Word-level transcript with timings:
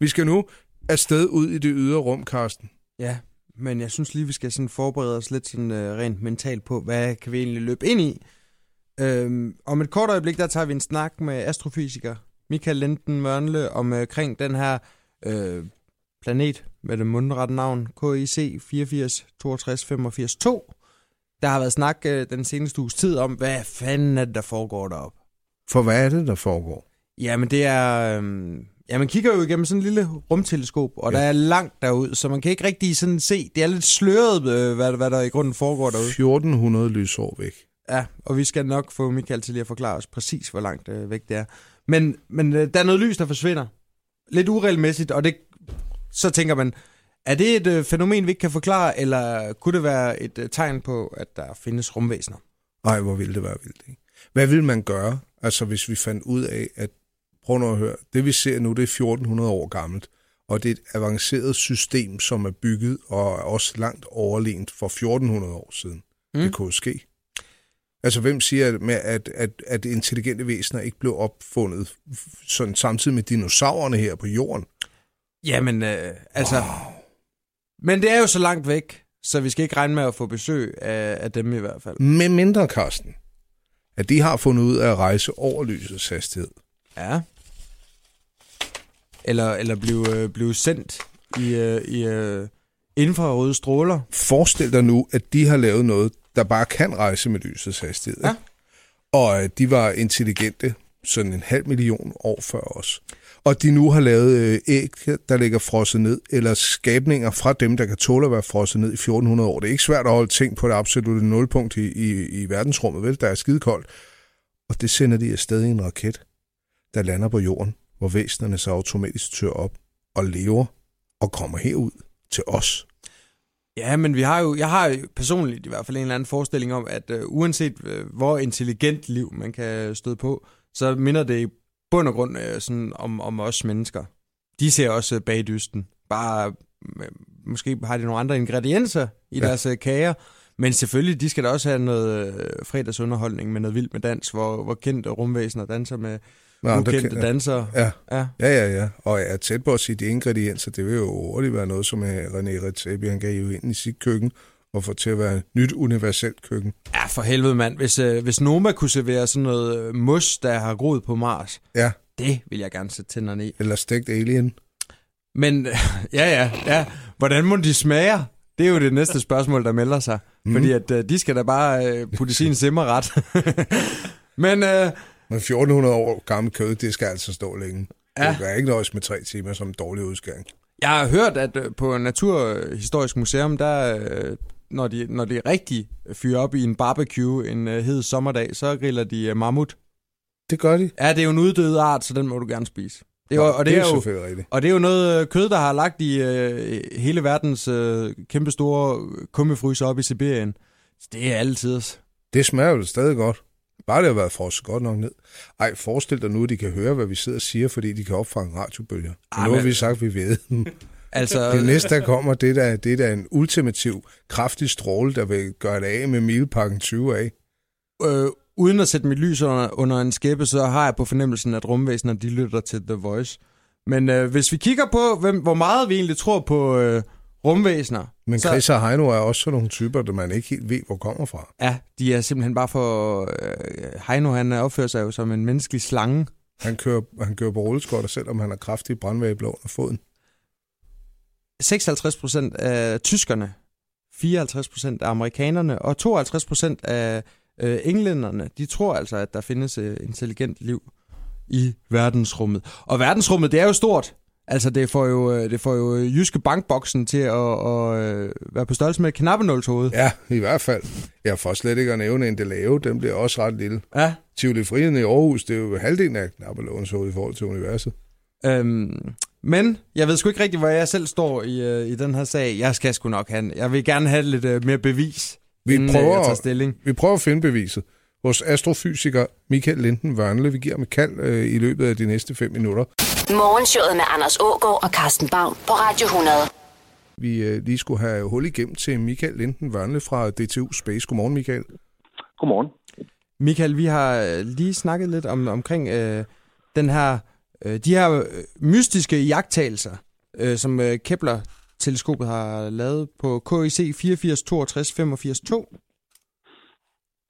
Vi 0.00 0.08
skal 0.08 0.26
nu 0.26 0.44
afsted 0.88 1.26
ud 1.26 1.48
i 1.48 1.58
det 1.58 1.72
ydre 1.74 1.98
rum, 1.98 2.24
Karsten. 2.24 2.70
Ja, 2.98 3.18
men 3.58 3.80
jeg 3.80 3.90
synes 3.90 4.14
lige, 4.14 4.26
vi 4.26 4.32
skal 4.32 4.52
sådan 4.52 4.68
forberede 4.68 5.16
os 5.16 5.30
lidt 5.30 5.48
sådan, 5.48 5.70
uh, 5.70 5.76
rent 5.76 6.22
mentalt 6.22 6.64
på, 6.64 6.80
hvad 6.80 7.16
kan 7.16 7.32
vi 7.32 7.38
egentlig 7.38 7.62
løbe 7.62 7.86
ind 7.86 8.00
i. 8.00 8.22
Øhm, 9.00 9.56
om 9.66 9.80
et 9.80 9.90
kort 9.90 10.10
øjeblik, 10.10 10.38
der 10.38 10.46
tager 10.46 10.66
vi 10.66 10.72
en 10.72 10.80
snak 10.80 11.20
med 11.20 11.34
astrofysiker 11.34 12.14
Michael 12.50 12.76
Linden 12.76 13.20
Mørnle 13.20 13.70
omkring 13.72 14.30
øh, 14.32 14.48
den 14.48 14.54
her 14.54 14.78
øh, 15.26 15.64
planet 16.22 16.64
med 16.82 16.96
det 16.96 17.06
mundrette 17.06 17.54
navn 17.54 17.86
KIC 17.86 18.62
84 18.62 19.26
62 19.40 19.84
85 19.84 20.36
2. 20.36 20.72
Der 21.42 21.48
har 21.48 21.58
været 21.58 21.72
snak 21.72 21.98
øh, 22.06 22.26
den 22.30 22.44
seneste 22.44 22.80
uges 22.80 22.94
tid 22.94 23.18
om, 23.18 23.32
hvad 23.32 23.64
fanden 23.64 24.18
er 24.18 24.24
det, 24.24 24.34
der 24.34 24.40
foregår 24.40 24.88
deroppe. 24.88 25.18
For 25.70 25.82
hvad 25.82 26.04
er 26.04 26.08
det, 26.08 26.26
der 26.26 26.34
foregår? 26.34 26.90
Jamen, 27.18 27.50
det 27.50 27.66
er... 27.66 28.20
Øh, 28.20 28.58
ja, 28.90 28.98
man 28.98 29.08
kigger 29.08 29.34
jo 29.34 29.42
igennem 29.42 29.64
sådan 29.64 29.78
en 29.78 29.84
lille 29.84 30.08
rumteleskop, 30.30 30.90
og 30.96 31.12
ja. 31.12 31.18
der 31.18 31.24
er 31.24 31.32
langt 31.32 31.82
derud, 31.82 32.14
så 32.14 32.28
man 32.28 32.40
kan 32.40 32.50
ikke 32.50 32.64
rigtig 32.64 32.96
sådan 32.96 33.20
se. 33.20 33.50
Det 33.54 33.62
er 33.62 33.66
lidt 33.66 33.84
sløret, 33.84 34.48
øh, 34.48 34.76
hvad, 34.76 34.92
hvad 34.92 35.10
der 35.10 35.20
i 35.20 35.28
grunden 35.28 35.54
foregår 35.54 35.90
derude. 35.90 36.08
1400 36.08 36.88
lysår 36.88 37.36
væk. 37.38 37.54
Ja, 37.90 38.06
og 38.24 38.36
vi 38.36 38.44
skal 38.44 38.66
nok 38.66 38.90
få 38.90 39.10
Michael 39.10 39.40
til 39.40 39.54
lige 39.54 39.60
at 39.60 39.66
forklare 39.66 39.96
os 39.96 40.06
præcis, 40.06 40.48
hvor 40.48 40.60
langt 40.60 40.88
øh, 40.88 41.10
væk 41.10 41.28
det 41.28 41.36
er. 41.36 41.44
Men, 41.88 42.16
men 42.30 42.52
øh, 42.52 42.68
der 42.74 42.80
er 42.80 42.84
noget 42.84 43.00
lys, 43.00 43.16
der 43.16 43.26
forsvinder. 43.26 43.66
Lidt 44.32 44.48
uregelmæssigt, 44.48 45.10
og 45.10 45.24
det, 45.24 45.36
så 46.12 46.30
tænker 46.30 46.54
man, 46.54 46.72
er 47.26 47.34
det 47.34 47.56
et 47.56 47.66
øh, 47.66 47.84
fænomen, 47.84 48.26
vi 48.26 48.30
ikke 48.30 48.40
kan 48.40 48.50
forklare, 48.50 49.00
eller 49.00 49.52
kunne 49.52 49.72
det 49.72 49.82
være 49.82 50.22
et 50.22 50.38
øh, 50.38 50.48
tegn 50.48 50.80
på, 50.80 51.06
at 51.06 51.36
der 51.36 51.54
findes 51.54 51.96
rumvæsener? 51.96 52.36
Nej, 52.84 53.00
hvor 53.00 53.14
ville 53.14 53.34
det 53.34 53.42
være 53.42 53.56
vildt, 53.62 53.82
ikke? 53.88 54.02
Hvad 54.32 54.46
vil 54.46 54.64
man 54.64 54.82
gøre, 54.82 55.18
altså 55.42 55.64
hvis 55.64 55.88
vi 55.88 55.94
fandt 55.94 56.22
ud 56.22 56.42
af, 56.42 56.68
at, 56.76 56.90
prøv 57.46 57.58
nu 57.58 57.72
at 57.72 57.78
høre, 57.78 57.96
det 58.12 58.24
vi 58.24 58.32
ser 58.32 58.58
nu, 58.58 58.70
det 58.70 58.78
er 58.78 58.82
1400 58.82 59.50
år 59.50 59.68
gammelt, 59.68 60.08
og 60.48 60.62
det 60.62 60.68
er 60.68 60.72
et 60.72 60.82
avanceret 60.94 61.56
system, 61.56 62.20
som 62.20 62.44
er 62.44 62.50
bygget 62.50 62.98
og 63.08 63.32
er 63.32 63.42
også 63.42 63.72
langt 63.76 64.04
overlegent 64.10 64.70
for 64.70 64.86
1400 64.86 65.54
år 65.54 65.70
siden. 65.72 66.02
Mm. 66.34 66.40
Det 66.40 66.52
kunne 66.52 66.72
ske. 66.72 67.06
Altså, 68.02 68.20
hvem 68.20 68.40
siger, 68.40 68.78
med, 68.78 68.94
at, 68.94 69.28
at, 69.34 69.50
at 69.66 69.84
intelligente 69.84 70.46
væsener 70.46 70.80
ikke 70.80 70.98
blev 70.98 71.16
opfundet 71.18 71.96
sådan 72.46 72.74
samtidig 72.74 73.14
med 73.14 73.22
dinosaurerne 73.22 73.96
her 73.96 74.14
på 74.14 74.26
jorden? 74.26 74.66
Jamen, 75.44 75.82
øh, 75.82 76.14
altså... 76.34 76.56
Wow. 76.56 76.92
Men 77.82 78.02
det 78.02 78.10
er 78.10 78.18
jo 78.18 78.26
så 78.26 78.38
langt 78.38 78.68
væk, 78.68 79.02
så 79.22 79.40
vi 79.40 79.50
skal 79.50 79.62
ikke 79.62 79.76
regne 79.76 79.94
med 79.94 80.02
at 80.02 80.14
få 80.14 80.26
besøg 80.26 80.74
af, 80.82 81.18
af 81.20 81.32
dem 81.32 81.52
i 81.52 81.58
hvert 81.58 81.82
fald. 81.82 81.98
Med 82.00 82.28
mindre, 82.28 82.68
Karsten, 82.68 83.14
at 83.96 84.08
de 84.08 84.20
har 84.20 84.36
fundet 84.36 84.62
ud 84.62 84.76
af 84.76 84.90
at 84.90 84.96
rejse 84.96 85.38
over 85.38 85.64
lysets 85.64 86.08
hastighed. 86.08 86.50
Ja. 86.96 87.20
Eller, 89.26 89.54
eller 89.54 89.76
blive, 89.76 90.16
øh, 90.16 90.28
blive 90.28 90.54
sendt 90.54 90.98
i, 91.38 91.54
øh, 91.54 91.82
i 91.82 92.06
øh, 92.06 92.48
infrarøde 92.96 93.54
stråler. 93.54 94.00
Forestil 94.10 94.72
dig 94.72 94.84
nu, 94.84 95.08
at 95.12 95.32
de 95.32 95.46
har 95.46 95.56
lavet 95.56 95.84
noget, 95.84 96.12
der 96.36 96.44
bare 96.44 96.64
kan 96.64 96.94
rejse 96.96 97.30
med 97.30 97.40
lysets 97.40 97.78
hastighed. 97.78 98.20
Ja. 98.24 98.34
Og 99.12 99.42
øh, 99.42 99.48
de 99.58 99.70
var 99.70 99.90
intelligente 99.90 100.74
sådan 101.04 101.32
en 101.32 101.42
halv 101.46 101.68
million 101.68 102.12
år 102.24 102.40
før 102.40 102.78
os. 102.78 103.02
Og 103.44 103.62
de 103.62 103.70
nu 103.70 103.90
har 103.90 104.00
lavet 104.00 104.36
øh, 104.38 104.60
æg, 104.68 104.90
der 105.28 105.36
ligger 105.36 105.58
frosset 105.58 106.00
ned, 106.00 106.20
eller 106.30 106.54
skabninger 106.54 107.30
fra 107.30 107.52
dem, 107.52 107.76
der 107.76 107.86
kan 107.86 107.96
tåle 107.96 108.26
at 108.26 108.32
være 108.32 108.42
frosset 108.42 108.80
ned 108.80 108.90
i 108.90 108.94
1400 108.94 109.50
år. 109.50 109.60
Det 109.60 109.66
er 109.66 109.70
ikke 109.70 109.84
svært 109.84 110.06
at 110.06 110.12
holde 110.12 110.32
ting 110.32 110.56
på 110.56 110.68
det 110.68 110.74
absolutte 110.74 111.26
nulpunkt 111.26 111.76
i, 111.76 111.92
i, 111.92 112.26
i 112.42 112.48
verdensrummet, 112.48 113.02
vel? 113.02 113.20
Der 113.20 113.28
er 113.28 113.34
skide 113.34 113.60
koldt. 113.60 113.86
Og 114.68 114.80
det 114.80 114.90
sender 114.90 115.16
de 115.16 115.32
afsted 115.32 115.64
i 115.64 115.68
en 115.68 115.84
raket, 115.84 116.22
der 116.94 117.02
lander 117.02 117.28
på 117.28 117.38
jorden, 117.38 117.74
hvor 117.98 118.08
væsenerne 118.08 118.58
så 118.58 118.70
automatisk 118.70 119.32
tør 119.32 119.48
op 119.48 119.78
og 120.14 120.24
lever 120.24 120.64
og 121.20 121.32
kommer 121.32 121.58
herud 121.58 121.90
til 122.30 122.44
os. 122.46 122.86
Ja, 123.76 123.96
men 123.96 124.14
vi 124.14 124.22
har 124.22 124.40
jo, 124.40 124.54
jeg 124.54 124.70
har 124.70 124.86
jo 124.86 124.96
personligt 125.16 125.66
i 125.66 125.68
hvert 125.68 125.86
fald 125.86 125.96
en 125.96 126.00
eller 126.00 126.14
anden 126.14 126.26
forestilling 126.26 126.74
om, 126.74 126.86
at 126.90 127.10
uh, 127.10 127.20
uanset 127.26 127.74
uh, 127.84 128.16
hvor 128.16 128.38
intelligent 128.38 129.08
liv 129.08 129.34
man 129.34 129.52
kan 129.52 129.94
støde 129.94 130.16
på, 130.16 130.46
så 130.74 130.94
minder 130.94 131.22
det 131.22 131.40
i 131.40 131.46
bund 131.90 132.08
og 132.08 132.14
grund 132.14 132.36
uh, 132.36 132.58
sådan 132.58 132.92
om, 132.94 133.20
om 133.20 133.40
os 133.40 133.64
mennesker. 133.64 134.04
De 134.60 134.70
ser 134.70 134.90
også 134.90 135.14
uh, 135.14 135.20
bagdysten. 135.20 135.86
Bare, 136.08 136.52
uh, 136.82 137.06
måske 137.46 137.78
har 137.84 137.96
de 137.96 138.04
nogle 138.04 138.20
andre 138.20 138.36
ingredienser 138.36 139.08
i 139.30 139.38
ja. 139.38 139.46
deres 139.46 139.66
uh, 139.66 139.72
kager, 139.80 140.14
men 140.58 140.72
selvfølgelig, 140.72 141.20
de 141.20 141.28
skal 141.28 141.44
da 141.44 141.48
også 141.48 141.68
have 141.68 141.78
noget 141.78 142.34
uh, 142.34 142.66
fredagsunderholdning 142.66 143.52
med 143.52 143.60
noget 143.60 143.74
vildt 143.74 143.92
med 143.92 144.00
dans, 144.00 144.30
hvor, 144.30 144.64
hvor 144.64 144.74
kendte 144.74 145.10
rumvæsener 145.10 145.66
danser 145.66 145.96
med 145.96 146.18
Nå, 146.66 146.80
ukendte 146.80 147.08
kan, 147.08 147.20
dansere. 147.20 147.66
Ja. 147.74 147.90
Ja. 148.12 148.26
ja, 148.40 148.48
ja, 148.48 148.76
ja. 148.76 148.88
Og 148.98 149.18
jeg 149.18 149.30
er 149.30 149.36
tæt 149.36 149.64
på 149.64 149.74
at 149.74 149.80
sige 149.80 149.96
de 149.96 150.06
ingredienser. 150.06 150.70
Det 150.70 150.86
vil 150.86 150.94
jo 150.94 151.06
hurtigt 151.06 151.54
være 151.54 151.66
noget, 151.66 151.86
som 151.86 152.02
René 152.02 152.66
Redzepi, 152.66 153.06
han 153.06 153.18
gav 153.18 153.34
jo 153.34 153.50
ind 153.50 153.70
i 153.70 153.74
sit 153.74 153.98
køkken 153.98 154.32
og 154.74 154.84
få 154.84 154.92
til 154.92 155.10
at 155.10 155.18
være 155.18 155.36
et 155.36 155.42
nyt 155.54 155.72
universelt 155.72 156.42
køkken. 156.42 156.72
Ja, 156.94 157.06
for 157.06 157.22
helvede 157.22 157.54
mand. 157.54 157.76
Hvis, 157.76 157.98
øh, 157.98 158.22
hvis 158.22 158.40
Noma 158.40 158.72
kunne 158.72 158.90
servere 158.90 159.26
sådan 159.26 159.42
noget 159.42 159.78
øh, 159.78 159.94
mus, 159.94 160.38
der 160.38 160.58
har 160.58 160.74
groet 160.74 161.04
på 161.04 161.14
Mars, 161.14 161.60
ja. 161.74 161.90
det 162.18 162.40
vil 162.50 162.58
jeg 162.58 162.70
gerne 162.70 162.90
sætte 162.90 163.12
tænderne 163.12 163.46
i. 163.46 163.52
Eller 163.58 163.76
stegt 163.76 164.08
alien. 164.08 164.52
Men 165.34 165.66
ja, 166.12 166.30
ja, 166.30 166.50
ja. 166.66 166.84
Hvordan 167.18 167.44
må 167.44 167.56
de 167.56 167.74
smage? 167.74 168.18
Det 168.58 168.66
er 168.66 168.70
jo 168.70 168.80
det 168.80 168.92
næste 168.92 169.20
spørgsmål, 169.20 169.64
der 169.64 169.72
melder 169.72 170.00
sig. 170.00 170.18
Mm. 170.44 170.52
Fordi 170.52 170.72
at 170.72 170.90
øh, 170.90 171.04
de 171.08 171.18
skal 171.18 171.36
da 171.36 171.42
bare 171.42 171.86
øh, 171.86 172.06
putte 172.16 172.34
sin 172.34 172.54
simmerret. 172.54 173.12
Men 174.44 174.62
øh, 174.62 174.90
men 175.28 175.36
1400 175.36 175.94
år 175.94 176.22
gammel 176.26 176.52
kød, 176.52 176.74
det 176.74 176.94
skal 176.94 177.06
altså 177.06 177.32
stå 177.32 177.56
længe. 177.56 177.88
Ja. 178.18 178.28
Det 178.30 178.38
gør 178.38 178.54
ikke 178.54 178.68
noget 178.68 178.90
med 178.92 179.02
tre 179.02 179.22
timer 179.22 179.52
som 179.52 179.68
en 179.68 179.74
dårlig 179.78 180.04
udskæring. 180.04 180.46
Jeg 180.82 180.88
har 180.88 181.08
hørt, 181.08 181.36
at 181.36 181.56
øh, 181.56 181.74
på 181.76 181.98
Naturhistorisk 181.98 183.16
Museum, 183.16 183.58
der, 183.58 183.98
øh, 183.98 184.36
når 184.70 184.88
de, 184.88 185.06
når 185.08 185.24
de 185.24 185.40
rigtig 185.46 185.88
fyrer 186.12 186.40
op 186.40 186.54
i 186.54 186.62
en 186.62 186.74
barbecue 186.74 187.48
en 187.48 187.68
øh, 187.68 187.84
hed 187.84 188.02
sommerdag, 188.02 188.56
så 188.56 188.76
griller 188.76 189.04
de 189.04 189.34
mammut. 189.34 189.76
Det 190.50 190.58
gør 190.58 190.76
de? 190.76 190.90
Ja, 191.00 191.08
det 191.08 191.18
er 191.18 191.24
jo 191.24 191.30
en 191.30 191.38
uddød 191.38 191.76
art, 191.76 192.04
så 192.04 192.14
den 192.14 192.26
må 192.26 192.38
du 192.38 192.46
gerne 192.48 192.66
spise. 192.66 193.04
Det 193.28 193.36
er, 193.36 193.40
Nå, 193.40 193.46
og 193.46 193.64
det, 193.64 193.72
det 193.72 193.80
er, 193.80 193.84
er 193.84 193.88
jo, 193.88 193.94
selvfølgelig 193.94 194.28
rigtigt. 194.28 194.48
Og 194.50 194.62
det 194.62 194.68
er 194.68 194.72
jo 194.72 194.78
noget 194.78 195.28
kød, 195.28 195.48
der 195.48 195.56
har 195.56 195.72
lagt 195.72 196.02
i 196.02 196.20
uh, 196.20 197.00
hele 197.00 197.24
verdens 197.24 197.68
uh, 197.68 198.10
kæmpe 198.28 198.50
store 198.50 199.08
kummefryser 199.32 199.86
op 199.86 199.98
i 199.98 200.02
Sibirien. 200.02 200.56
Så 201.00 201.08
det 201.12 201.32
er 201.32 201.36
altid. 201.36 201.80
Det 202.34 202.46
smager 202.46 202.70
jo 202.70 202.82
stadig 202.82 203.16
godt. 203.16 203.42
Bare 203.86 203.98
det 203.98 204.06
har 204.06 204.14
været 204.14 204.32
frosset 204.32 204.64
godt 204.64 204.82
nok 204.82 204.98
ned. 204.98 205.10
Ej, 205.60 205.74
forestil 205.74 206.22
dig 206.22 206.30
nu, 206.30 206.42
at 206.42 206.48
de 206.48 206.56
kan 206.56 206.70
høre, 206.70 206.94
hvad 206.94 207.06
vi 207.06 207.14
sidder 207.14 207.38
og 207.38 207.42
siger, 207.42 207.68
fordi 207.68 207.92
de 207.92 208.04
kan 208.04 208.16
opfange 208.16 208.58
radiobølger. 208.58 209.12
Ej, 209.32 209.48
nu 209.48 209.54
har 209.54 209.62
vi 209.62 209.72
sagt, 209.72 209.92
at 209.92 210.00
vi 210.00 210.14
ved 210.14 210.36
dem. 210.48 210.66
Altså... 211.12 211.52
Det 211.52 211.66
næste, 211.66 211.88
der 211.88 212.00
kommer, 212.00 212.34
det 212.34 212.50
er, 212.50 212.54
der, 212.54 212.76
det 212.76 212.92
er 212.92 212.96
der 212.96 213.12
en 213.12 213.26
ultimativ, 213.30 214.02
kraftig 214.28 214.70
stråle, 214.70 215.14
der 215.14 215.24
vil 215.24 215.52
gøre 215.52 215.80
det 215.80 215.86
af 215.86 216.08
med 216.08 216.20
milpakken 216.20 216.80
20 216.80 217.18
af. 217.18 217.30
Øh, 218.02 218.28
uden 218.56 218.80
at 218.80 218.88
sætte 218.88 219.06
mit 219.06 219.18
lys 219.18 219.42
under, 219.42 219.78
under 219.78 220.00
en 220.00 220.12
skæbe, 220.12 220.46
så 220.46 220.66
har 220.66 220.84
jeg 220.84 220.96
på 220.96 221.04
fornemmelsen, 221.04 221.54
at 221.54 221.68
rumvæsener, 221.68 222.14
de 222.14 222.28
lytter 222.28 222.60
til 222.60 222.86
The 222.86 222.94
Voice. 222.94 223.38
Men 223.86 224.08
øh, 224.08 224.30
hvis 224.30 224.52
vi 224.52 224.56
kigger 224.56 224.84
på, 224.92 225.18
hvem, 225.20 225.38
hvor 225.38 225.54
meget 225.54 225.88
vi 225.88 225.94
egentlig 225.94 226.16
tror 226.16 226.40
på, 226.40 226.78
øh, 226.78 227.02
rumvæsener. 227.46 228.06
Men 228.26 228.38
Chris 228.38 228.64
så, 228.64 228.72
og 228.72 228.88
Heino 228.88 229.08
er 229.08 229.16
også 229.16 229.40
sådan 229.40 229.52
nogle 229.52 229.68
typer, 229.68 230.02
der 230.02 230.12
man 230.12 230.30
ikke 230.32 230.48
helt 230.48 230.68
ved, 230.68 230.80
hvor 230.86 230.96
kommer 230.96 231.26
fra. 231.26 231.54
Ja, 231.60 231.78
de 231.98 232.14
er 232.14 232.20
simpelthen 232.20 232.54
bare 232.54 232.68
for... 232.68 233.20
Øh, 233.22 234.00
Heino, 234.08 234.32
han 234.32 234.52
opfører 234.52 234.86
sig 234.86 235.02
jo 235.02 235.10
som 235.10 235.32
en 235.32 235.46
menneskelig 235.46 235.82
slange. 235.82 236.26
Han 236.60 236.76
kører, 236.76 237.02
han 237.24 237.36
kører 237.36 237.50
på 237.50 237.60
rulleskøjter, 237.60 238.08
selvom 238.08 238.38
han 238.38 238.50
har 238.50 238.56
kraftig 238.56 239.00
brandvæg 239.00 239.30
i 239.30 239.34
blå 239.34 239.48
under 239.48 239.68
foden. 239.68 239.98
56 241.60 242.16
procent 242.16 242.56
af 242.56 243.00
tyskerne, 243.00 243.54
54 244.14 244.68
procent 244.68 245.02
af 245.02 245.10
amerikanerne 245.10 245.78
og 245.78 245.96
52 245.96 246.44
procent 246.44 246.84
af 246.84 247.22
øh, 247.60 247.78
englænderne, 247.84 248.50
de 248.58 248.66
tror 248.66 248.94
altså, 248.94 249.16
at 249.16 249.34
der 249.34 249.40
findes 249.40 249.78
øh, 249.78 249.96
intelligent 250.00 250.56
liv 250.60 250.82
i 251.48 251.74
verdensrummet. 251.90 252.64
Og 252.86 252.98
verdensrummet, 252.98 253.52
det 253.52 253.60
er 253.60 253.64
jo 253.64 253.72
stort. 253.72 254.14
Altså, 254.48 254.70
det 254.70 254.90
får 254.90 255.06
jo, 255.06 255.32
øh, 255.32 255.50
det 255.50 255.60
får 255.60 255.74
jo 255.74 255.96
øh, 255.96 256.16
Jyske 256.16 256.38
Bankboksen 256.38 257.06
til 257.06 257.18
at, 257.18 257.66
at, 257.66 257.98
øh, 257.98 258.30
være 258.52 258.66
på 258.66 258.74
størrelse 258.74 259.02
med 259.02 259.08
et 259.08 259.14
knappenålshoved. 259.14 259.90
Ja, 259.90 260.10
i 260.28 260.38
hvert 260.38 260.60
fald. 260.60 260.82
Jeg 261.24 261.38
får 261.38 261.54
slet 261.54 261.78
ikke 261.78 261.92
at 261.92 261.98
nævne 261.98 262.28
en 262.28 262.36
lave. 262.36 262.78
Den 262.78 262.98
bliver 262.98 263.14
også 263.14 263.42
ret 263.42 263.54
lille. 263.54 263.80
Ja. 263.96 264.14
Tivoli 264.38 264.64
Friheden 264.64 264.96
i 264.96 265.00
Aarhus, 265.00 265.44
det 265.44 265.56
er 265.56 265.60
jo 265.60 265.78
halvdelen 265.78 266.16
af 266.16 266.28
knappenålshovedet 266.36 267.10
i 267.10 267.14
forhold 267.14 267.34
til 267.34 267.46
universet. 267.46 267.92
Øhm, 268.46 269.14
men 269.42 269.78
jeg 269.94 270.08
ved 270.08 270.16
sgu 270.16 270.28
ikke 270.28 270.42
rigtig, 270.42 270.58
hvor 270.58 270.68
jeg 270.68 270.88
selv 270.88 271.06
står 271.06 271.42
i, 271.42 271.88
i 271.88 271.94
den 271.94 272.14
her 272.14 272.24
sag. 272.24 272.58
Jeg 272.58 272.74
skal 272.74 272.94
sgu 272.94 273.08
nok 273.08 273.28
have 273.28 273.52
Jeg 273.56 273.72
vil 273.72 273.84
gerne 273.84 274.08
have 274.08 274.22
lidt 274.22 274.64
mere 274.64 274.78
bevis, 274.78 275.38
vi 275.66 275.88
prøver, 275.92 276.16
jeg 276.16 276.24
tager 276.24 276.34
stilling. 276.34 276.74
Vi 276.84 276.92
prøver 276.92 277.14
at 277.14 277.20
finde 277.20 277.40
beviset 277.40 277.84
hos 278.26 278.42
astrofysiker 278.42 279.26
Michael 279.50 279.78
Linden 279.78 280.16
Vørnle. 280.16 280.52
Vi 280.52 280.58
giver 280.58 280.74
ham 280.74 280.82
et 280.82 280.90
kald 280.90 281.20
øh, 281.20 281.54
i 281.54 281.58
løbet 281.58 281.86
af 281.86 281.96
de 281.96 282.06
næste 282.06 282.34
fem 282.34 282.52
minutter. 282.52 282.84
Morgenshowet 283.32 283.96
med 283.96 284.04
Anders 284.14 284.36
Ågaard 284.40 284.84
og 284.84 284.90
Carsten 284.90 285.28
Baum 285.28 285.56
på 285.66 285.72
Radio 285.72 286.06
100. 286.06 286.36
Vi 287.16 287.42
øh, 287.42 287.64
lige 287.64 287.78
skulle 287.78 288.00
have 288.00 288.28
hul 288.28 288.46
igennem 288.46 288.74
til 288.74 289.00
Michael 289.00 289.36
Linden 289.36 289.74
Vørnle 289.74 290.00
fra 290.00 290.30
DTU 290.30 290.72
Space. 290.72 291.06
Godmorgen, 291.06 291.34
Michael. 291.34 291.64
Godmorgen. 292.38 292.68
Michael, 293.40 293.76
vi 293.76 293.84
har 293.84 294.22
øh, 294.22 294.46
lige 294.46 294.74
snakket 294.74 295.08
lidt 295.08 295.26
om 295.26 295.48
omkring 295.48 295.88
øh, 295.88 296.24
den 296.76 296.90
her 296.90 297.18
øh, 297.64 297.76
de 297.76 297.94
her 297.94 298.10
øh, 298.10 298.24
mystiske 298.60 299.22
jagttagelser, 299.22 299.96
øh, 300.36 300.56
som 300.56 300.80
øh, 300.80 300.98
Kepler-teleskopet 301.04 302.26
har 302.26 302.70
lavet 302.70 303.08
på 303.18 303.38
KIC 303.38 303.96
84 303.96 304.42
62 304.42 304.92
85 304.92 305.40
2. 305.40 305.66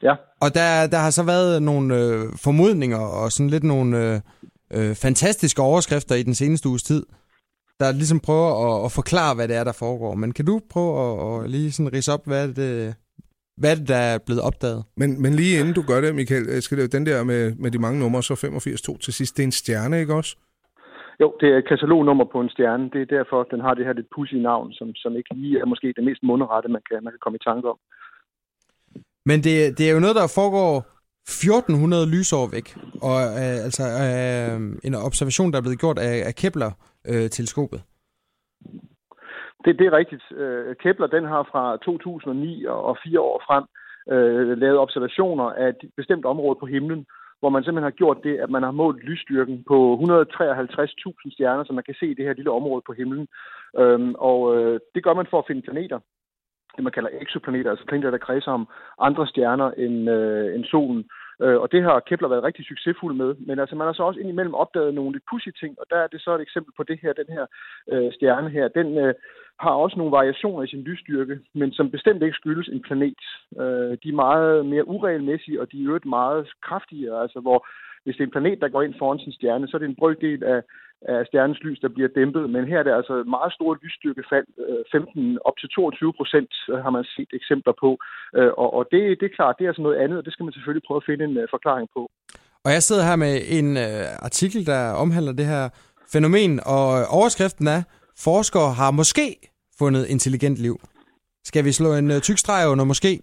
Ja. 0.03 0.15
Og 0.41 0.55
der, 0.55 0.87
der 0.93 0.99
har 0.99 1.11
så 1.11 1.25
været 1.27 1.63
nogle 1.63 1.97
øh, 2.01 2.23
formodninger 2.45 2.99
og 2.99 3.33
sådan 3.33 3.51
lidt 3.51 3.65
nogle 3.65 3.91
øh, 4.05 4.21
øh, 4.77 4.95
fantastiske 5.05 5.63
overskrifter 5.63 6.15
i 6.15 6.23
den 6.23 6.35
seneste 6.35 6.69
uges 6.69 6.83
tid, 6.83 7.03
der 7.81 7.93
ligesom 7.93 8.21
prøver 8.27 8.51
at, 8.67 8.85
at 8.85 8.93
forklare, 8.93 9.35
hvad 9.35 9.49
det 9.49 9.57
er, 9.57 9.65
der 9.65 9.77
foregår. 9.85 10.15
Men 10.15 10.33
kan 10.33 10.47
du 10.47 10.61
prøve 10.73 10.93
at, 11.05 11.45
at 11.45 11.51
lige 11.51 11.73
sådan 11.73 11.93
rise 11.93 12.13
op, 12.13 12.25
hvad 12.27 12.49
det, 12.49 12.95
hvad 13.61 13.71
er 13.71 13.75
det, 13.81 13.89
der 13.89 14.03
er 14.13 14.19
blevet 14.27 14.43
opdaget? 14.43 14.85
Men, 14.97 15.23
men 15.23 15.33
lige 15.35 15.59
inden 15.61 15.75
du 15.75 15.83
gør 15.91 16.01
det, 16.01 16.15
Michael, 16.15 16.63
skal 16.63 16.79
det 16.79 16.93
den 16.93 17.07
der 17.07 17.25
med, 17.25 17.55
med 17.63 17.71
de 17.71 17.79
mange 17.79 18.01
numre, 18.01 18.23
så 18.23 18.35
85.2 18.35 18.99
til 19.05 19.13
sidst, 19.13 19.37
det 19.37 19.43
er 19.43 19.47
en 19.47 19.61
stjerne, 19.63 20.01
ikke 20.01 20.15
også? 20.15 20.37
Jo, 21.21 21.29
det 21.41 21.49
er 21.53 21.59
et 21.59 21.69
katalognummer 21.69 22.25
på 22.33 22.41
en 22.41 22.49
stjerne. 22.55 22.91
Det 22.93 23.01
er 23.03 23.15
derfor, 23.17 23.39
den 23.43 23.61
har 23.61 23.75
det 23.75 23.87
her 23.87 23.93
lidt 23.93 24.13
pussy 24.15 24.35
navn, 24.35 24.73
som, 24.73 24.95
som 24.95 25.17
ikke 25.17 25.35
lige 25.35 25.61
er 25.61 25.67
måske 25.73 25.93
det 25.97 26.05
mest 26.05 26.23
mundrette, 26.23 26.69
man 26.69 26.83
kan, 26.89 27.05
man 27.05 27.13
kan 27.13 27.23
komme 27.23 27.39
i 27.39 27.47
tanke 27.49 27.69
om. 27.73 27.79
Men 29.29 29.39
det, 29.47 29.55
det 29.79 29.85
er 29.89 29.95
jo 29.95 30.01
noget, 30.05 30.17
der 30.21 30.35
foregår 30.41 30.73
1400 31.27 32.11
lysår 32.15 32.47
væk, 32.57 32.67
og 33.09 33.19
øh, 33.41 33.59
altså 33.67 33.85
øh, 34.05 34.59
en 34.87 34.95
observation, 35.09 35.51
der 35.53 35.59
er 35.59 35.67
blevet 35.67 35.83
gjort 35.85 35.99
af, 35.99 36.17
af 36.29 36.35
Kepler-teleskopet. 36.41 37.81
Øh, 37.81 37.87
det, 39.65 39.79
det 39.79 39.87
er 39.87 39.99
rigtigt. 40.01 40.25
Øh, 40.43 40.77
Kepler 40.83 41.07
den 41.07 41.25
har 41.25 41.43
fra 41.53 41.77
2009 41.77 42.65
og 42.67 42.97
fire 43.05 43.21
år 43.21 43.43
frem 43.49 43.65
øh, 44.15 44.59
lavet 44.59 44.79
observationer 44.79 45.45
af 45.45 45.69
et 45.69 45.81
bestemt 45.97 46.25
område 46.25 46.57
på 46.61 46.67
himlen, 46.67 47.07
hvor 47.41 47.49
man 47.49 47.63
simpelthen 47.63 47.91
har 47.91 48.01
gjort 48.03 48.19
det, 48.25 48.35
at 48.45 48.51
man 48.51 48.63
har 48.63 48.71
målt 48.71 49.05
lysstyrken 49.05 49.65
på 49.71 49.79
153.000 49.95 51.33
stjerner, 51.35 51.65
så 51.65 51.73
man 51.73 51.85
kan 51.85 51.95
se 52.01 52.15
det 52.15 52.25
her 52.25 52.39
lille 52.39 52.51
område 52.51 52.83
på 52.87 52.93
himlen. 52.93 53.27
Øhm, 53.79 54.15
og 54.29 54.39
øh, 54.57 54.81
det 54.95 55.05
gør 55.05 55.15
man 55.15 55.27
for 55.31 55.39
at 55.39 55.49
finde 55.49 55.63
planeter 55.63 55.99
det, 56.77 56.85
man 56.85 56.93
kalder 56.93 57.11
exoplaneter, 57.23 57.71
altså 57.71 57.87
planeter, 57.87 58.11
der 58.11 58.19
kredser 58.19 58.53
om 58.53 58.69
andre 59.01 59.27
stjerner 59.27 59.71
end, 59.71 60.11
øh, 60.11 60.55
end 60.55 60.65
solen. 60.65 61.05
Øh, 61.43 61.57
og 61.63 61.73
det 61.73 61.83
har 61.83 62.01
Kepler 62.01 62.29
været 62.29 62.45
rigtig 62.45 62.65
succesfuld 62.65 63.15
med. 63.15 63.35
Men 63.39 63.59
altså, 63.59 63.77
man 63.77 63.87
har 63.87 63.95
så 63.95 64.03
også 64.03 64.21
indimellem 64.21 64.55
opdaget 64.55 64.95
nogle 64.95 65.13
lidt 65.13 65.25
pussy 65.31 65.49
ting, 65.61 65.77
og 65.81 65.87
der 65.91 65.97
er 65.97 66.07
det 66.07 66.21
så 66.21 66.35
et 66.35 66.41
eksempel 66.41 66.73
på 66.77 66.83
det 66.83 66.99
her, 67.03 67.13
den 67.13 67.29
her 67.29 67.47
øh, 67.93 68.13
stjerne 68.13 68.51
her. 68.51 68.69
Den 68.69 68.99
øh, 68.99 69.15
har 69.61 69.71
også 69.71 69.97
nogle 69.99 70.13
variationer 70.13 70.63
i 70.63 70.69
sin 70.69 70.83
lysstyrke, 70.83 71.39
men 71.55 71.73
som 71.73 71.91
bestemt 71.91 72.23
ikke 72.23 72.41
skyldes 72.41 72.69
en 72.69 72.83
planet. 72.83 73.25
Øh, 73.61 73.93
de 74.03 74.09
er 74.09 74.23
meget 74.27 74.67
mere 74.67 74.89
uregelmæssige, 74.89 75.61
og 75.61 75.73
de 75.73 75.83
er 75.83 75.87
øvrigt 75.89 76.07
meget 76.07 76.49
kraftigere, 76.63 77.23
altså 77.23 77.41
hvor 77.41 77.67
hvis 78.05 78.17
det 78.17 78.23
er 78.23 78.27
en 78.27 78.37
planet, 78.37 78.61
der 78.61 78.69
går 78.69 78.83
ind 78.83 78.95
foran 78.99 79.19
sin 79.19 79.33
stjerne, 79.33 79.69
så 79.69 79.77
er 79.77 79.79
det 79.79 79.89
en 79.89 80.01
brøkdel 80.03 80.45
af, 80.45 80.63
af 81.03 81.27
stjernens 81.27 81.61
lys, 81.67 81.79
der 81.85 81.89
bliver 81.89 82.11
dæmpet. 82.19 82.51
Men 82.51 82.65
her 82.71 82.79
er 82.79 82.83
det 82.83 82.95
altså 83.01 83.15
meget 83.37 83.53
store 83.53 83.77
lysstyrkefald. 83.83 84.47
15 84.93 85.33
øh, 85.33 85.37
op 85.49 85.57
til 85.61 85.69
22 85.69 86.13
procent 86.21 86.53
øh, 86.71 86.79
har 86.85 86.91
man 86.97 87.05
set 87.17 87.31
eksempler 87.39 87.75
på. 87.85 87.91
Øh, 88.39 88.53
og, 88.63 88.69
og 88.79 88.83
det, 88.93 89.01
det 89.21 89.27
er 89.27 89.37
klart, 89.39 89.55
det 89.59 89.65
er 89.65 89.73
altså 89.73 89.83
noget 89.87 89.99
andet, 90.03 90.19
og 90.19 90.25
det 90.25 90.33
skal 90.33 90.45
man 90.45 90.53
selvfølgelig 90.53 90.87
prøve 90.87 91.01
at 91.03 91.09
finde 91.09 91.25
en 91.25 91.37
forklaring 91.55 91.89
på. 91.97 92.03
Og 92.65 92.71
jeg 92.75 92.83
sidder 92.83 93.05
her 93.11 93.17
med 93.17 93.35
en 93.59 93.69
øh, 93.77 94.05
artikel, 94.29 94.67
der 94.67 94.81
omhandler 95.03 95.33
det 95.33 95.47
her 95.47 95.65
fænomen, 96.13 96.61
og 96.75 96.87
overskriften 97.19 97.67
er, 97.67 97.83
forskere 98.27 98.73
har 98.81 98.91
måske 98.91 99.27
fundet 99.79 100.07
intelligent 100.15 100.59
liv. 100.67 100.77
Skal 101.45 101.65
vi 101.65 101.73
slå 101.73 101.95
en 101.95 102.11
øh, 102.11 102.21
tyk 102.21 102.39
streg 102.39 102.69
under 102.69 102.85
måske? 102.85 103.21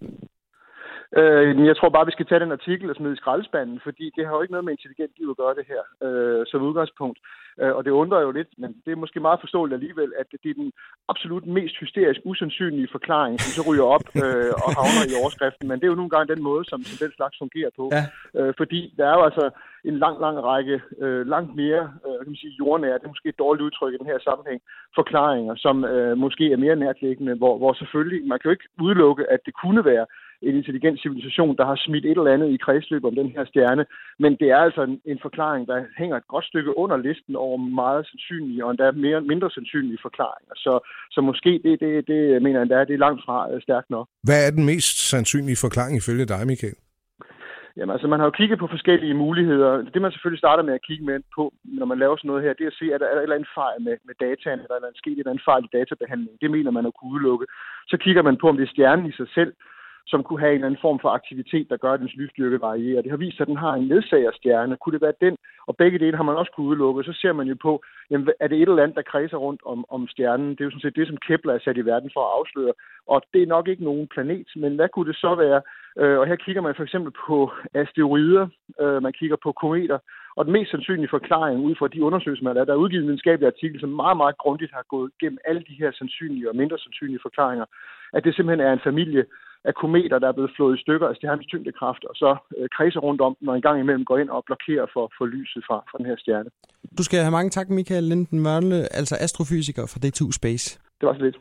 Øh, 1.20 1.66
jeg 1.66 1.76
tror 1.76 1.88
bare, 1.88 2.06
vi 2.06 2.16
skal 2.16 2.26
tage 2.26 2.40
den 2.44 2.52
artikel 2.58 2.90
og 2.90 2.96
smide 2.96 3.12
i 3.12 3.22
skraldespanden, 3.22 3.80
fordi 3.86 4.04
det 4.16 4.26
har 4.26 4.34
jo 4.34 4.42
ikke 4.42 4.54
noget 4.54 4.64
med 4.64 4.72
intelligent 4.72 5.12
liv 5.18 5.28
at 5.30 5.36
gøre 5.36 5.54
det 5.54 5.66
her, 5.72 5.82
øh, 6.06 6.46
som 6.50 6.62
udgangspunkt. 6.62 7.18
Øh, 7.60 7.72
og 7.76 7.84
det 7.84 7.90
undrer 7.90 8.20
jo 8.20 8.30
lidt, 8.30 8.48
men 8.58 8.70
det 8.84 8.92
er 8.92 9.02
måske 9.04 9.20
meget 9.20 9.40
forståeligt 9.40 9.78
alligevel, 9.78 10.12
at 10.20 10.26
det 10.30 10.50
er 10.50 10.60
den 10.62 10.72
absolut 11.08 11.46
mest 11.46 11.76
hysterisk 11.82 12.20
usandsynlige 12.24 12.88
forklaring, 12.92 13.40
som 13.40 13.50
så 13.56 13.62
ryger 13.70 13.86
op 13.96 14.06
øh, 14.22 14.52
og 14.64 14.70
havner 14.78 15.04
i 15.10 15.14
overskriften. 15.20 15.68
Men 15.68 15.76
det 15.76 15.84
er 15.84 15.92
jo 15.92 16.00
nogle 16.00 16.14
gange 16.14 16.34
den 16.34 16.42
måde, 16.42 16.64
som, 16.70 16.82
som 16.82 16.96
den 17.06 17.12
slags 17.16 17.36
fungerer 17.42 17.70
på. 17.78 17.84
Ja. 17.96 18.04
Øh, 18.38 18.54
fordi 18.60 18.94
der 18.98 19.04
er 19.06 19.14
jo 19.18 19.24
altså 19.28 19.46
en 19.84 19.96
lang, 20.04 20.16
lang 20.20 20.36
række, 20.50 20.76
øh, 21.04 21.26
langt 21.34 21.52
mere 21.62 21.82
øh, 22.06 22.16
kan 22.20 22.30
man 22.32 22.42
sige, 22.42 22.58
jordnære, 22.62 22.98
det 22.98 23.04
er 23.04 23.14
måske 23.14 23.28
et 23.28 23.42
dårligt 23.44 23.66
udtryk 23.66 23.94
i 23.94 24.00
den 24.00 24.10
her 24.12 24.18
sammenhæng, 24.28 24.60
forklaringer, 24.98 25.54
som 25.56 25.84
øh, 25.84 26.16
måske 26.24 26.52
er 26.52 26.56
mere 26.56 26.76
nærtliggende, 26.76 27.34
hvor, 27.34 27.58
hvor 27.58 27.72
selvfølgelig, 27.72 28.20
man 28.28 28.38
kan 28.38 28.48
jo 28.48 28.56
ikke 28.56 28.68
udelukke, 28.82 29.24
at 29.34 29.40
det 29.46 29.54
kunne 29.62 29.84
være 29.84 30.06
en 30.48 30.56
intelligent 30.56 31.00
civilisation, 31.02 31.56
der 31.56 31.64
har 31.70 31.76
smidt 31.86 32.04
et 32.04 32.18
eller 32.18 32.34
andet 32.34 32.50
i 32.50 32.62
kredsløb 32.64 33.04
om 33.04 33.14
den 33.14 33.30
her 33.34 33.44
stjerne. 33.44 33.84
Men 34.18 34.32
det 34.40 34.48
er 34.50 34.60
altså 34.66 34.82
en, 34.82 35.00
en 35.04 35.18
forklaring, 35.22 35.66
der 35.66 35.84
hænger 35.98 36.16
et 36.16 36.28
godt 36.28 36.44
stykke 36.44 36.78
under 36.78 36.96
listen 36.96 37.36
over 37.36 37.56
meget 37.56 38.06
sandsynlige 38.06 38.64
og 38.64 38.70
endda 38.70 38.90
mere, 38.90 39.20
mindre 39.20 39.50
sandsynlige 39.50 39.98
forklaringer. 40.02 40.54
Så, 40.56 40.72
så 41.10 41.20
måske 41.20 41.60
det, 41.64 41.80
det, 41.80 42.06
det 42.10 42.42
mener 42.42 42.58
jeg 42.58 42.62
endda, 42.62 42.84
det 42.84 42.94
er 42.94 43.06
langt 43.06 43.22
fra 43.26 43.52
øh, 43.52 43.62
stærkt 43.62 43.90
nok. 43.90 44.06
Hvad 44.22 44.46
er 44.46 44.50
den 44.50 44.64
mest 44.64 45.08
sandsynlige 45.10 45.62
forklaring 45.64 45.96
ifølge 45.96 46.26
dig, 46.32 46.46
Michael? 46.46 46.76
Jamen 47.76 47.92
altså, 47.92 48.08
man 48.08 48.20
har 48.20 48.26
jo 48.26 48.38
kigget 48.40 48.58
på 48.58 48.68
forskellige 48.74 49.14
muligheder. 49.24 49.70
Det 49.92 50.02
man 50.02 50.12
selvfølgelig 50.12 50.44
starter 50.44 50.64
med 50.68 50.74
at 50.74 50.86
kigge 50.88 51.04
med 51.04 51.18
på, 51.36 51.44
når 51.64 51.86
man 51.86 51.98
laver 51.98 52.16
sådan 52.16 52.28
noget 52.28 52.44
her, 52.44 52.52
det 52.58 52.64
er 52.64 52.72
at 52.74 52.78
se, 52.80 52.86
er 52.94 52.98
der, 52.98 53.06
er 53.06 53.14
der 53.14 53.22
en 53.22 53.28
eller 53.28 53.38
anden 53.38 53.54
fejl 53.60 53.78
med, 53.86 53.96
med 54.08 54.14
dataen, 54.24 54.60
eller 54.62 54.76
er 54.76 54.82
der 54.82 55.00
sket 55.02 55.12
en 55.12 55.18
eller 55.18 55.32
anden 55.32 55.48
fejl 55.50 55.64
i 55.64 55.74
databehandlingen. 55.78 56.42
Det 56.42 56.50
mener 56.56 56.70
man 56.76 56.86
at 56.86 56.94
kunne 56.96 57.12
udelukke. 57.14 57.46
Så 57.90 57.96
kigger 58.04 58.22
man 58.28 58.36
på, 58.40 58.46
om 58.48 58.56
det 58.56 58.64
er 58.66 58.74
stjernen 58.74 59.06
i 59.10 59.18
sig 59.20 59.28
selv, 59.36 59.52
som 60.06 60.22
kunne 60.22 60.40
have 60.40 60.50
en 60.50 60.54
eller 60.54 60.66
anden 60.66 60.84
form 60.86 60.98
for 61.00 61.08
aktivitet, 61.08 61.66
der 61.70 61.76
gør, 61.76 61.92
at 61.92 62.00
dens 62.00 62.14
lysstyrke 62.14 62.60
varierer. 62.60 63.02
Det 63.02 63.10
har 63.10 63.16
vist 63.16 63.36
sig, 63.36 63.44
at 63.44 63.48
den 63.48 63.56
har 63.56 63.72
en 63.74 63.88
ledsagerstjerne. 63.88 64.76
Kunne 64.76 64.92
det 64.92 65.02
være 65.02 65.20
den? 65.20 65.36
Og 65.66 65.76
begge 65.76 65.98
dele 65.98 66.16
har 66.16 66.24
man 66.24 66.36
også 66.36 66.52
kunne 66.52 66.66
udelukke. 66.66 67.04
Så 67.04 67.12
ser 67.12 67.32
man 67.32 67.46
jo 67.46 67.56
på, 67.62 67.82
jamen, 68.10 68.28
er 68.40 68.48
det 68.48 68.56
et 68.56 68.68
eller 68.68 68.82
andet, 68.82 68.96
der 68.96 69.10
kredser 69.12 69.36
rundt 69.36 69.60
om, 69.66 69.84
om 69.88 70.08
stjernen? 70.08 70.50
Det 70.50 70.60
er 70.60 70.64
jo 70.64 70.70
sådan 70.70 70.80
set 70.80 70.96
det, 70.96 71.06
som 71.08 71.16
Kepler 71.16 71.54
er 71.54 71.58
sat 71.58 71.76
i 71.76 71.86
verden 71.92 72.10
for 72.14 72.20
at 72.24 72.32
afsløre. 72.38 72.72
Og 73.06 73.22
det 73.32 73.42
er 73.42 73.46
nok 73.46 73.68
ikke 73.68 73.84
nogen 73.84 74.08
planet, 74.14 74.48
men 74.56 74.74
hvad 74.76 74.88
kunne 74.88 75.08
det 75.08 75.16
så 75.16 75.34
være? 75.34 75.60
Øh, 76.00 76.18
og 76.18 76.26
her 76.26 76.36
kigger 76.36 76.62
man 76.62 76.74
for 76.74 76.82
eksempel 76.82 77.12
på 77.26 77.52
asteroider, 77.74 78.46
øh, 78.80 79.02
man 79.02 79.12
kigger 79.12 79.36
på 79.42 79.52
kometer, 79.52 79.98
og 80.36 80.44
den 80.44 80.52
mest 80.52 80.70
sandsynlige 80.70 81.14
forklaring 81.16 81.60
ud 81.60 81.74
fra 81.74 81.88
de 81.88 82.04
undersøgelser, 82.04 82.44
man 82.44 82.56
er, 82.56 82.64
der 82.64 82.72
er 82.72 82.84
udgivet 82.84 83.02
en 83.02 83.06
videnskabelig 83.06 83.46
artikel, 83.46 83.80
som 83.80 83.88
meget, 83.88 84.16
meget 84.16 84.38
grundigt 84.38 84.72
har 84.72 84.84
gået 84.88 85.10
gennem 85.20 85.38
alle 85.44 85.62
de 85.68 85.78
her 85.78 85.90
sandsynlige 85.92 86.50
og 86.50 86.56
mindre 86.56 86.78
sandsynlige 86.78 87.24
forklaringer, 87.26 87.66
at 88.12 88.24
det 88.24 88.34
simpelthen 88.34 88.66
er 88.66 88.72
en 88.72 88.86
familie 88.88 89.24
af 89.68 89.74
kometer, 89.74 90.18
der 90.18 90.28
er 90.28 90.36
blevet 90.38 90.52
flået 90.56 90.78
i 90.78 90.80
stykker 90.84 91.06
af 91.08 91.16
stjernens 91.16 91.46
tyngdekraft, 91.46 92.04
og 92.10 92.14
så 92.22 92.30
øh, 92.58 92.68
kredser 92.76 93.00
rundt 93.00 93.20
om, 93.20 93.36
når 93.40 93.54
en 93.54 93.62
gang 93.62 93.80
imellem 93.80 94.04
går 94.04 94.18
ind 94.18 94.30
og 94.30 94.42
blokerer 94.48 94.86
for, 94.94 95.04
for 95.18 95.26
lyset 95.26 95.62
fra, 95.68 95.76
fra 95.90 95.98
den 95.98 96.06
her 96.06 96.16
stjerne. 96.18 96.50
Du 96.98 97.02
skal 97.04 97.18
have 97.20 97.36
mange 97.38 97.50
tak, 97.50 97.68
Michael 97.70 98.04
Linden 98.04 98.40
Mørle, 98.40 98.78
altså 98.98 99.14
astrofysiker 99.20 99.84
fra 99.92 99.98
D2 100.04 100.32
Space. 100.40 100.66
Det 101.00 101.06
var 101.08 101.14
så 101.14 101.22
lidt. 101.22 101.38